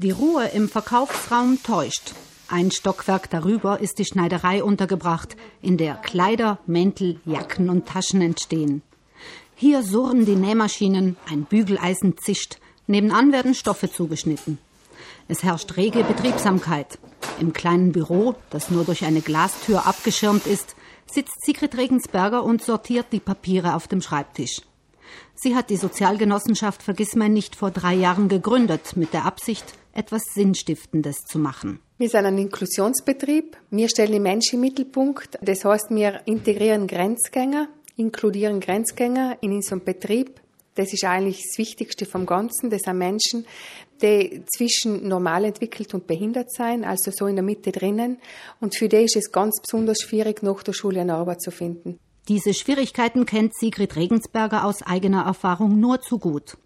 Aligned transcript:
Die 0.00 0.12
Ruhe 0.12 0.46
im 0.54 0.68
Verkaufsraum 0.68 1.60
täuscht. 1.64 2.14
Ein 2.46 2.70
Stockwerk 2.70 3.30
darüber 3.30 3.80
ist 3.80 3.98
die 3.98 4.04
Schneiderei 4.04 4.62
untergebracht, 4.62 5.36
in 5.60 5.76
der 5.76 5.96
Kleider, 5.96 6.58
Mäntel, 6.68 7.18
Jacken 7.24 7.68
und 7.68 7.88
Taschen 7.88 8.20
entstehen. 8.20 8.82
Hier 9.56 9.82
surren 9.82 10.24
die 10.24 10.36
Nähmaschinen, 10.36 11.16
ein 11.28 11.46
Bügeleisen 11.46 12.16
zischt, 12.16 12.58
nebenan 12.86 13.32
werden 13.32 13.56
Stoffe 13.56 13.90
zugeschnitten. 13.90 14.58
Es 15.26 15.42
herrscht 15.42 15.76
rege 15.76 16.04
Betriebsamkeit. 16.04 17.00
Im 17.40 17.52
kleinen 17.52 17.90
Büro, 17.90 18.36
das 18.50 18.70
nur 18.70 18.84
durch 18.84 19.04
eine 19.04 19.20
Glastür 19.20 19.84
abgeschirmt 19.84 20.46
ist, 20.46 20.76
sitzt 21.10 21.44
Sigrid 21.44 21.76
Regensberger 21.76 22.44
und 22.44 22.62
sortiert 22.62 23.06
die 23.10 23.18
Papiere 23.18 23.74
auf 23.74 23.88
dem 23.88 24.00
Schreibtisch. 24.00 24.62
Sie 25.34 25.54
hat 25.54 25.70
die 25.70 25.76
Sozialgenossenschaft 25.76 26.82
Vergissmein 26.82 27.32
nicht 27.32 27.56
vor 27.56 27.70
drei 27.70 27.94
Jahren 27.94 28.28
gegründet, 28.28 28.96
mit 28.96 29.12
der 29.12 29.24
Absicht, 29.24 29.64
etwas 29.92 30.22
Sinnstiftendes 30.34 31.24
zu 31.24 31.38
machen. 31.38 31.80
Wir 31.98 32.08
sind 32.08 32.26
ein 32.26 32.38
Inklusionsbetrieb. 32.38 33.56
Wir 33.70 33.88
stellen 33.88 34.12
die 34.12 34.20
Menschen 34.20 34.56
im 34.56 34.60
Mittelpunkt. 34.60 35.38
Das 35.42 35.64
heißt, 35.64 35.90
wir 35.90 36.20
integrieren 36.26 36.86
Grenzgänger, 36.86 37.68
inkludieren 37.96 38.60
Grenzgänger 38.60 39.38
in 39.40 39.52
unserem 39.52 39.82
Betrieb. 39.82 40.40
Das 40.76 40.92
ist 40.92 41.02
eigentlich 41.02 41.42
das 41.42 41.58
Wichtigste 41.58 42.06
vom 42.06 42.24
Ganzen. 42.24 42.70
Das 42.70 42.82
sind 42.82 42.98
Menschen, 42.98 43.46
die 44.00 44.44
zwischen 44.46 45.08
normal 45.08 45.44
entwickelt 45.44 45.92
und 45.92 46.06
behindert 46.06 46.52
sein, 46.52 46.84
also 46.84 47.10
so 47.10 47.26
in 47.26 47.34
der 47.34 47.42
Mitte 47.42 47.72
drinnen. 47.72 48.18
Und 48.60 48.76
für 48.76 48.88
die 48.88 48.98
ist 49.02 49.16
es 49.16 49.32
ganz 49.32 49.60
besonders 49.60 50.00
schwierig, 50.00 50.44
nach 50.44 50.62
der 50.62 50.72
Schule 50.72 51.00
eine 51.00 51.14
Arbeit 51.14 51.42
zu 51.42 51.50
finden. 51.50 51.98
Diese 52.28 52.52
Schwierigkeiten 52.52 53.24
kennt 53.24 53.54
Sigrid 53.54 53.96
Regensberger 53.96 54.66
aus 54.66 54.82
eigener 54.82 55.24
Erfahrung 55.24 55.80
nur 55.80 56.02
zu 56.02 56.18
gut. 56.18 56.58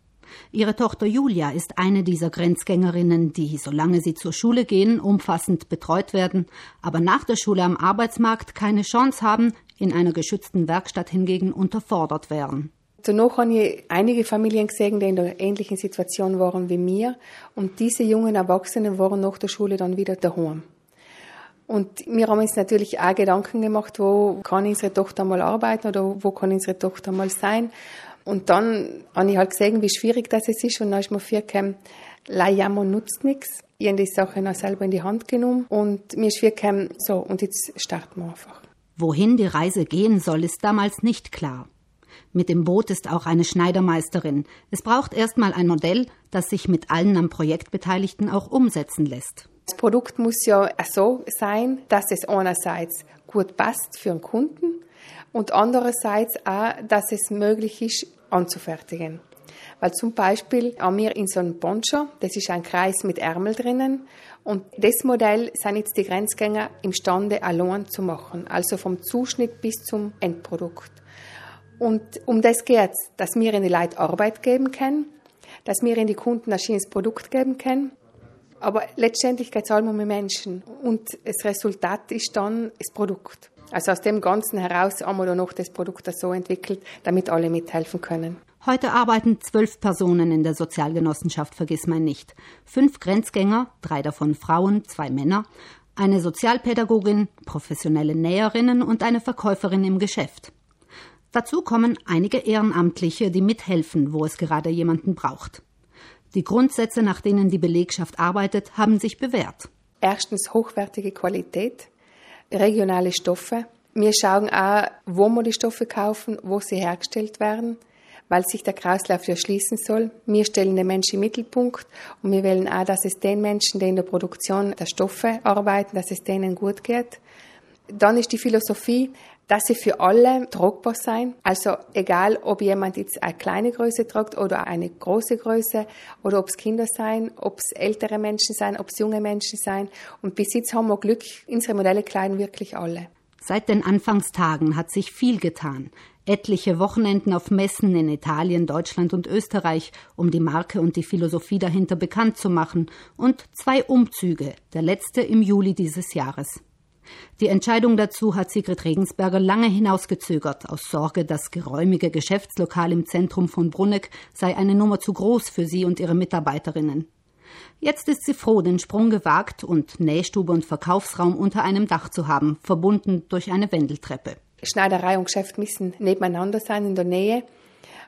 Ihre 0.51 0.75
Tochter 0.75 1.07
Julia 1.07 1.51
ist 1.51 1.79
eine 1.79 2.03
dieser 2.03 2.31
Grenzgängerinnen, 2.31 3.33
die, 3.33 3.59
solange 3.59 4.01
sie 4.01 4.15
zur 4.15 4.33
Schule 4.33 4.65
gehen, 4.65 4.99
umfassend 4.99 5.69
betreut 5.69 6.15
werden, 6.15 6.47
aber 6.81 6.99
nach 6.99 7.23
der 7.23 7.37
Schule 7.37 7.63
am 7.63 7.77
Arbeitsmarkt 7.77 8.57
keine 8.57 8.83
Chance 8.83 9.23
haben, 9.23 9.53
in 9.79 9.93
einer 9.93 10.13
geschützten 10.13 10.67
Werkstatt 10.67 11.11
hingegen 11.11 11.53
unterfordert 11.53 12.29
wären. 12.29 12.73
Danach 13.05 13.37
habe 13.37 13.55
ich 13.55 13.85
einige 13.89 14.25
Familien 14.25 14.67
gesehen, 14.67 14.99
die 14.99 15.07
in 15.07 15.19
einer 15.19 15.41
ähnlichen 15.41 15.77
Situation 15.77 16.41
waren 16.41 16.71
wie 16.71 16.79
mir. 16.79 17.17
Und 17.55 17.79
diese 17.79 18.03
jungen 18.03 18.35
Erwachsenen 18.35 18.99
waren 18.99 19.21
nach 19.21 19.39
der 19.39 19.49
Schule 19.49 19.77
dann 19.77 19.97
wieder 19.97 20.17
daheim. 20.17 20.65
Und 21.73 22.05
wir 22.07 22.27
haben 22.27 22.39
uns 22.39 22.55
natürlich 22.55 23.01
auch 23.01 23.15
Gedanken 23.15 23.63
gemacht, 23.63 23.99
wo 23.99 24.41
kann 24.43 24.67
unsere 24.67 24.93
Tochter 24.93 25.25
mal 25.25 25.41
arbeiten 25.41 25.89
oder 25.89 26.23
wo 26.23 26.31
kann 26.31 26.53
unsere 26.53 26.79
Tochter 26.79 27.13
mal 27.13 27.31
sein. 27.31 27.71
Und 28.25 28.51
dann 28.51 29.05
habe 29.15 29.31
ich 29.31 29.39
halt 29.39 29.51
gesehen, 29.53 29.81
wie 29.81 29.89
schwierig 29.89 30.29
das 30.29 30.49
ist. 30.49 30.83
Und 30.83 30.91
dann 30.91 31.01
ist 31.01 31.11
mir 31.11 31.19
vorgekommen, 31.19 31.77
Leihjammer 32.29 32.85
nutzt 32.85 33.25
nichts. 33.25 33.61
Ich 33.79 33.89
habe 33.89 33.97
die 33.97 34.07
Sache 34.07 34.43
dann 34.43 34.55
selber 34.55 34.85
in 34.85 34.91
die 34.91 35.03
Hand 35.03 35.29
genommen 35.29 35.65
und 35.71 36.15
mir 36.15 36.27
ist 36.27 36.41
vorgekommen, 36.41 36.91
so, 36.99 37.17
und 37.17 37.41
jetzt 37.41 37.73
starten 37.77 38.21
wir 38.21 38.29
einfach. 38.29 38.61
Wohin 38.99 39.39
die 39.39 39.47
Reise 39.47 39.87
gehen 39.87 40.21
soll, 40.21 40.45
ist 40.45 40.59
damals 40.61 41.03
nicht 41.03 41.33
klar. 41.33 41.69
Mit 42.35 42.51
dem 42.51 42.65
Boot 42.65 42.91
ist 42.91 43.11
auch 43.11 43.25
eine 43.25 43.45
Schneidermeisterin. 43.45 44.45
Es 44.71 44.83
braucht 44.83 45.15
erstmal 45.15 45.55
ein 45.55 45.69
Modell, 45.69 46.07
das 46.31 46.51
sich 46.51 46.69
mit 46.69 46.91
allen 46.91 47.17
am 47.17 47.31
Projekt 47.31 47.71
Beteiligten 47.71 48.29
auch 48.29 48.51
umsetzen 48.51 49.07
lässt. 49.07 49.49
Das 49.67 49.77
Produkt 49.77 50.19
muss 50.19 50.45
ja 50.45 50.71
so 50.91 51.25
sein, 51.39 51.83
dass 51.89 52.11
es 52.11 52.25
einerseits 52.29 53.05
gut 53.27 53.57
passt 53.57 53.99
für 53.99 54.11
den 54.11 54.21
Kunden 54.21 54.83
und 55.33 55.53
andererseits 55.53 56.35
auch, 56.45 56.73
dass 56.87 57.13
es 57.13 57.31
möglich 57.31 57.81
ist, 57.81 58.07
anzufertigen. 58.31 59.21
Weil 59.81 59.93
zum 59.93 60.13
Beispiel 60.13 60.77
haben 60.79 60.97
wir 60.99 61.17
in 61.17 61.27
so 61.27 61.41
einem 61.41 61.59
Poncho, 61.59 62.07
das 62.21 62.37
ist 62.37 62.51
ein 62.51 62.63
Kreis 62.63 63.05
mit 63.05 63.19
Ärmel 63.19 63.55
drinnen, 63.55 64.09
und 64.45 64.65
das 64.77 65.05
Modell 65.05 65.53
sind 65.55 65.77
jetzt 65.77 65.97
die 65.97 66.03
Grenzgänger 66.03 66.71
imstande, 66.83 67.45
allein 67.45 67.87
zu 67.87 68.03
machen, 68.03 68.49
also 68.49 68.77
vom 68.77 69.01
Zuschnitt 69.03 69.61
bis 69.61 69.85
zum 69.85 70.13
Endprodukt. 70.19 70.91
Und 71.79 72.03
um 72.27 72.43
das 72.43 72.65
geht 72.65 72.91
es, 72.91 73.11
dass 73.17 73.37
wir 73.37 73.55
in 73.55 73.63
die 73.63 73.69
Leute 73.69 73.99
Arbeit 73.99 74.43
geben 74.43 74.73
können, 74.73 75.07
dass 75.65 75.83
wir 75.83 75.97
in 75.97 76.09
die 76.09 76.15
Kunden 76.15 76.53
ein 76.53 76.59
schönes 76.59 76.89
Produkt 76.89 77.31
geben 77.31 77.57
können 77.57 77.93
aber 78.63 78.83
letztendlich 78.97 79.51
geht 79.51 79.65
es 79.65 79.71
allem 79.71 79.89
um 79.89 79.99
die 79.99 80.05
Menschen. 80.05 80.63
Und 80.83 81.19
das 81.25 81.45
Resultat 81.45 82.11
ist 82.13 82.37
dann 82.37 82.71
das 82.79 82.93
Produkt. 82.93 83.51
Also 83.71 83.93
aus 83.93 84.01
dem 84.01 84.21
Ganzen 84.21 84.59
heraus 84.59 85.01
haben 85.01 85.17
wir 85.19 85.35
noch 85.35 85.53
das 85.53 85.71
Produkt 85.71 86.09
so 86.15 86.33
entwickelt, 86.33 86.83
damit 87.05 87.31
alle 87.31 87.49
mithelfen 87.49 88.01
können. 88.01 88.37
Heute 88.65 88.93
arbeiten 88.93 89.41
zwölf 89.41 89.81
Personen 89.81 90.31
in 90.31 90.45
der 90.45 90.55
Sozialgenossenschaft 90.55 91.55
Vergissmein 91.55 92.05
nicht. 92.05 92.37
Fünf 92.65 93.01
Grenzgänger, 93.01 93.73
drei 93.81 94.03
davon 94.03 94.35
Frauen, 94.35 94.85
zwei 94.85 95.11
Männer, 95.11 95.45
eine 95.97 96.21
Sozialpädagogin, 96.21 97.29
professionelle 97.45 98.15
Näherinnen 98.15 98.83
und 98.83 99.03
eine 99.03 99.21
Verkäuferin 99.21 99.85
im 99.85 99.99
Geschäft. 99.99 100.53
Dazu 101.33 101.63
kommen 101.63 101.99
einige 102.05 102.39
Ehrenamtliche, 102.39 103.31
die 103.31 103.41
mithelfen, 103.41 104.13
wo 104.13 104.25
es 104.25 104.37
gerade 104.37 104.71
jemanden 104.71 105.15
braucht. 105.15 105.63
Die 106.35 106.45
Grundsätze, 106.45 107.03
nach 107.03 107.21
denen 107.21 107.51
die 107.51 107.59
Belegschaft 107.59 108.19
arbeitet, 108.19 108.77
haben 108.77 108.99
sich 108.99 109.19
bewährt. 109.19 109.69
Erstens 110.01 110.53
hochwertige 110.55 111.13
Qualität, 111.13 111.89
regionale 112.51 113.13
Stoffe. 113.13 113.67
Wir 113.95 114.13
schauen 114.19 114.49
auch, 114.49 114.87
wo 115.05 115.29
wir 115.29 115.43
die 115.43 115.53
Stoffe 115.53 115.87
kaufen, 115.87 116.39
wo 116.43 116.61
sie 116.61 116.77
hergestellt 116.77 117.39
werden, 117.39 117.77
weil 118.29 118.45
sich 118.45 118.63
der 118.63 118.73
Kreislauf 118.73 119.29
ja 119.29 119.37
schließen 119.37 119.77
soll. 119.77 120.11
Wir 120.25 120.47
stellen 120.47 120.75
den 120.75 120.87
Menschen 120.87 121.17
im 121.17 121.21
Mittelpunkt 121.21 121.87
und 122.23 122.33
wir 122.33 122.43
wollen 122.43 122.67
auch, 122.67 122.85
dass 122.85 123.05
es 123.05 123.21
den 123.21 123.43
Menschen, 123.43 123.79
die 123.79 123.89
in 123.89 123.97
der 123.97 124.03
Produktion 124.03 124.75
der 124.79 124.87
Stoffe 124.87 125.39
arbeiten, 125.45 125.95
dass 125.95 126.11
es 126.11 126.21
denen 126.21 126.55
gut 126.55 126.83
geht. 126.83 127.21
Dann 127.89 128.17
ist 128.17 128.33
die 128.33 128.39
Philosophie, 128.39 129.11
dass 129.49 129.63
sie 129.65 129.75
für 129.75 130.01
alle 130.01 130.49
tragbar 130.51 130.95
sein. 130.95 131.35
Also 131.43 131.77
egal, 131.95 132.39
ob 132.43 132.63
jemand 132.63 132.97
jetzt 132.97 133.23
eine 133.23 133.35
kleine 133.35 133.71
Größe 133.71 134.07
tragt 134.07 134.37
oder 134.39 134.67
eine 134.67 134.89
große 134.89 135.37
Größe 135.37 135.87
oder 136.23 136.39
ob 136.39 136.49
es 136.49 136.57
Kinder 136.57 136.87
sein, 136.87 137.33
ob 137.37 137.59
es 137.59 137.73
ältere 137.73 138.19
Menschen 138.19 138.55
sein, 138.55 138.79
ob 138.79 138.89
es 138.89 138.99
junge 138.99 139.21
Menschen 139.21 139.59
sein. 139.59 139.89
Und 140.23 140.35
bis 140.35 140.55
jetzt 140.55 140.73
haben 140.73 140.89
wir 140.89 140.97
Glück, 140.97 141.23
unsere 141.47 141.75
Modelle 141.75 142.03
kleiden 142.03 142.39
wirklich 142.39 142.77
alle. 142.77 143.09
Seit 143.45 143.69
den 143.69 143.85
Anfangstagen 143.85 144.77
hat 144.77 144.93
sich 144.93 145.13
viel 145.13 145.41
getan. 145.41 145.91
Etliche 146.25 146.79
Wochenenden 146.79 147.33
auf 147.33 147.51
Messen 147.51 147.97
in 147.97 148.09
Italien, 148.09 148.69
Deutschland 148.69 149.13
und 149.13 149.27
Österreich, 149.27 149.91
um 150.15 150.31
die 150.31 150.39
Marke 150.39 150.81
und 150.81 150.95
die 150.95 151.03
Philosophie 151.03 151.59
dahinter 151.59 151.97
bekannt 151.97 152.37
zu 152.37 152.49
machen, 152.49 152.89
und 153.17 153.45
zwei 153.53 153.83
Umzüge, 153.83 154.55
der 154.73 154.83
letzte 154.83 155.23
im 155.23 155.43
Juli 155.43 155.75
dieses 155.75 156.15
Jahres. 156.15 156.63
Die 157.41 157.49
Entscheidung 157.49 157.97
dazu 157.97 158.35
hat 158.35 158.51
Sigrid 158.51 158.85
Regensberger 158.85 159.41
lange 159.41 159.69
hinausgezögert, 159.69 160.69
aus 160.69 160.83
Sorge, 160.83 161.25
das 161.25 161.51
geräumige 161.51 162.11
Geschäftslokal 162.11 162.93
im 162.93 163.07
Zentrum 163.07 163.49
von 163.49 163.71
Brunneck 163.71 164.11
sei 164.33 164.57
eine 164.57 164.75
Nummer 164.75 165.01
zu 165.01 165.13
groß 165.13 165.49
für 165.49 165.67
sie 165.67 165.85
und 165.85 165.99
ihre 166.01 166.15
Mitarbeiterinnen. 166.15 167.09
Jetzt 167.81 168.09
ist 168.09 168.25
sie 168.25 168.35
froh, 168.35 168.63
den 168.63 168.79
Sprung 168.79 169.11
gewagt 169.11 169.65
und 169.65 169.99
Nähstube 169.99 170.53
und 170.53 170.65
Verkaufsraum 170.65 171.37
unter 171.37 171.65
einem 171.65 171.87
Dach 171.87 172.09
zu 172.09 172.29
haben, 172.29 172.59
verbunden 172.63 173.25
durch 173.29 173.51
eine 173.51 173.71
Wendeltreppe. 173.73 174.37
Schneiderei 174.63 175.19
und 175.19 175.25
Geschäft 175.25 175.59
müssen 175.59 175.93
nebeneinander 175.99 176.61
sein 176.61 176.87
in 176.87 176.95
der 176.95 177.05
Nähe. 177.05 177.43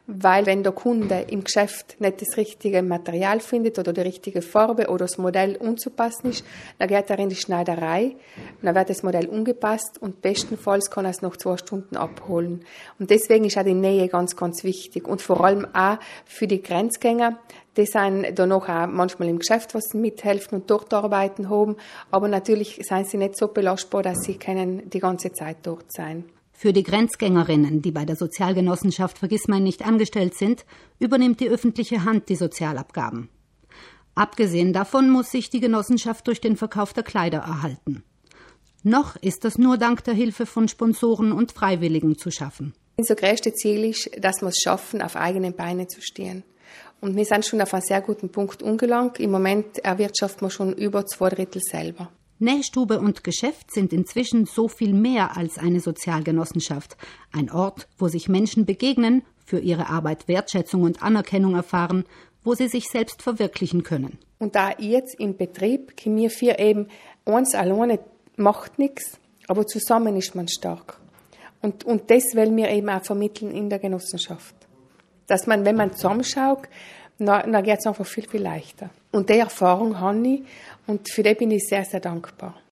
Weil 0.07 0.45
wenn 0.45 0.63
der 0.63 0.73
Kunde 0.73 1.25
im 1.31 1.45
Geschäft 1.45 1.99
nicht 1.99 2.21
das 2.21 2.37
richtige 2.37 2.83
Material 2.83 3.41
findet 3.41 3.79
oder 3.79 3.95
die 3.95 4.03
richtige 4.03 4.43
Farbe 4.43 4.89
oder 4.89 5.07
das 5.07 5.17
Modell 5.17 5.57
unzupassen 5.57 6.29
ist, 6.29 6.45
dann 6.79 6.89
geht 6.89 7.09
er 7.09 7.19
in 7.19 7.31
die 7.31 7.37
Schneiderei, 7.37 8.15
dann 8.61 8.75
wird 8.75 8.91
das 8.91 9.03
Modell 9.03 9.29
umgepasst 9.29 9.97
und 10.03 10.21
bestenfalls 10.21 10.91
kann 10.91 11.07
er 11.07 11.13
es 11.13 11.23
noch 11.23 11.39
zwei 11.39 11.57
Stunden 11.57 11.97
abholen. 11.97 12.67
Und 12.99 13.09
deswegen 13.09 13.47
ist 13.47 13.57
auch 13.57 13.65
die 13.65 13.73
Nähe 13.73 14.09
ganz, 14.09 14.37
ganz 14.37 14.63
wichtig. 14.63 15.09
Und 15.09 15.23
vor 15.23 15.43
allem 15.43 15.67
auch 15.75 15.97
für 16.27 16.47
die 16.47 16.63
Grenzgänger, 16.63 17.39
die 17.79 17.87
sind 17.87 18.39
da 18.39 18.45
noch 18.45 18.69
auch 18.69 18.87
manchmal 18.87 19.31
im 19.31 19.39
Geschäft, 19.39 19.75
was 19.75 19.95
mithelfen 19.95 20.61
und 20.61 20.71
dort 20.71 20.93
arbeiten 20.93 21.49
haben. 21.49 21.77
Aber 22.11 22.29
natürlich 22.29 22.79
sind 22.87 23.09
sie 23.09 23.17
nicht 23.17 23.39
so 23.39 23.49
belastbar, 23.49 24.03
dass 24.03 24.23
sie 24.23 24.37
können 24.37 24.91
die 24.91 25.01
ganze 25.01 25.33
Zeit 25.33 25.57
dort 25.63 25.91
sein. 25.91 26.25
Für 26.57 26.73
die 26.73 26.85
Grenzgängerinnen, 26.85 27.83
die 27.83 27.91
bei 27.91 28.05
der 28.05 28.17
Sozialgenossenschaft 28.17 29.19
Vergissmein 29.19 29.65
nicht 29.65 29.85
angestellt 29.85 30.35
sind, 30.35 30.65
übernimmt 31.01 31.41
die 31.41 31.49
öffentliche 31.49 32.05
Hand 32.05 32.29
die 32.29 32.37
Sozialabgaben. 32.37 33.29
Abgesehen 34.15 34.73
davon 34.73 35.11
muss 35.11 35.31
sich 35.31 35.51
die 35.51 35.61
Genossenschaft 35.61 36.27
durch 36.29 36.41
den 36.41 36.57
Verkauf 36.57 36.93
der 36.93 37.03
Kleider 37.03 37.39
erhalten. 37.39 38.05
Noch 38.85 39.17
ist 39.17 39.45
das 39.45 39.59
nur 39.59 39.77
dank 39.77 40.05
der 40.05 40.15
Hilfe 40.15 40.47
von 40.47 40.69
Sponsoren 40.69 41.33
und 41.33 41.53
Freiwilligen 41.53 42.17
zu 42.17 42.31
schaffen. 42.31 42.75
Unser 42.97 43.17
größtes 43.17 43.55
Ziel 43.55 43.85
ist, 43.85 44.11
dass 44.19 44.41
wir 44.41 44.49
es 44.49 44.59
schaffen, 44.63 45.03
auf 45.03 45.17
eigenen 45.17 45.55
Beinen 45.55 45.89
zu 45.89 46.01
stehen. 46.01 46.45
Und 47.01 47.17
wir 47.17 47.25
sind 47.25 47.45
schon 47.45 47.61
auf 47.61 47.75
einen 47.75 47.83
sehr 47.83 48.01
guten 48.01 48.31
Punkt 48.31 48.63
umgelangt. 48.63 49.19
Im 49.19 49.33
Moment 49.33 49.79
erwirtschaften 49.81 50.47
wir 50.47 50.51
schon 50.51 50.73
über 50.73 51.05
zwei 51.05 51.31
Drittel 51.31 51.61
selber. 51.61 52.11
Nähstube 52.39 52.99
und 52.99 53.25
Geschäft 53.25 53.73
sind 53.73 53.93
inzwischen 53.93 54.47
so 54.47 54.69
viel 54.69 54.93
mehr 54.93 55.37
als 55.37 55.59
eine 55.59 55.81
Sozialgenossenschaft, 55.81 56.97
ein 57.33 57.51
Ort, 57.51 57.89
wo 57.99 58.09
sich 58.09 58.29
Menschen 58.29 58.67
begegnen, 58.67 59.23
für 59.47 59.61
ihre 59.61 59.91
Arbeit 59.91 60.27
Wertschätzung 60.27 60.83
und 60.83 61.03
Anerkennung 61.03 61.55
erfahren 61.55 62.05
wo 62.45 62.55
sie 62.55 62.69
sich 62.69 62.85
selbst 62.89 63.23
verwirklichen 63.23 63.83
können. 63.83 64.19
Und 64.39 64.55
da 64.55 64.73
jetzt 64.79 65.19
im 65.19 65.37
Betrieb, 65.37 65.95
wir 66.05 66.31
vier 66.31 66.59
eben, 66.59 66.89
eins 67.25 67.55
alleine 67.55 67.99
macht 68.37 68.79
nichts, 68.79 69.19
aber 69.49 69.67
zusammen 69.67 70.17
ist 70.17 70.35
man 70.35 70.49
stark. 70.49 70.99
Und, 71.63 71.85
und 71.85 72.11
das 72.11 72.37
wollen 72.37 72.57
wir 72.57 72.69
eben 72.69 72.91
auch 72.91 73.03
vermitteln 73.03 73.51
in 73.51 73.71
der 73.71 73.79
Genossenschaft. 73.79 74.55
Dass 75.27 75.47
man, 75.47 75.65
wenn 75.65 75.77
man 75.77 75.95
zusammenschaut, 75.95 76.69
dann, 77.19 77.53
dann 77.53 77.63
geht 77.63 77.79
es 77.79 77.87
einfach 77.87 78.07
viel, 78.07 78.29
viel 78.29 78.43
leichter. 78.43 78.91
Und 79.13 79.29
die 79.29 79.39
Erfahrung 79.39 79.99
habe 80.01 80.27
ich 80.27 80.43
und 80.87 81.09
für 81.11 81.23
die 81.23 81.35
bin 81.35 81.51
ich 81.51 81.67
sehr, 81.67 81.85
sehr 81.85 82.01
dankbar. 82.01 82.55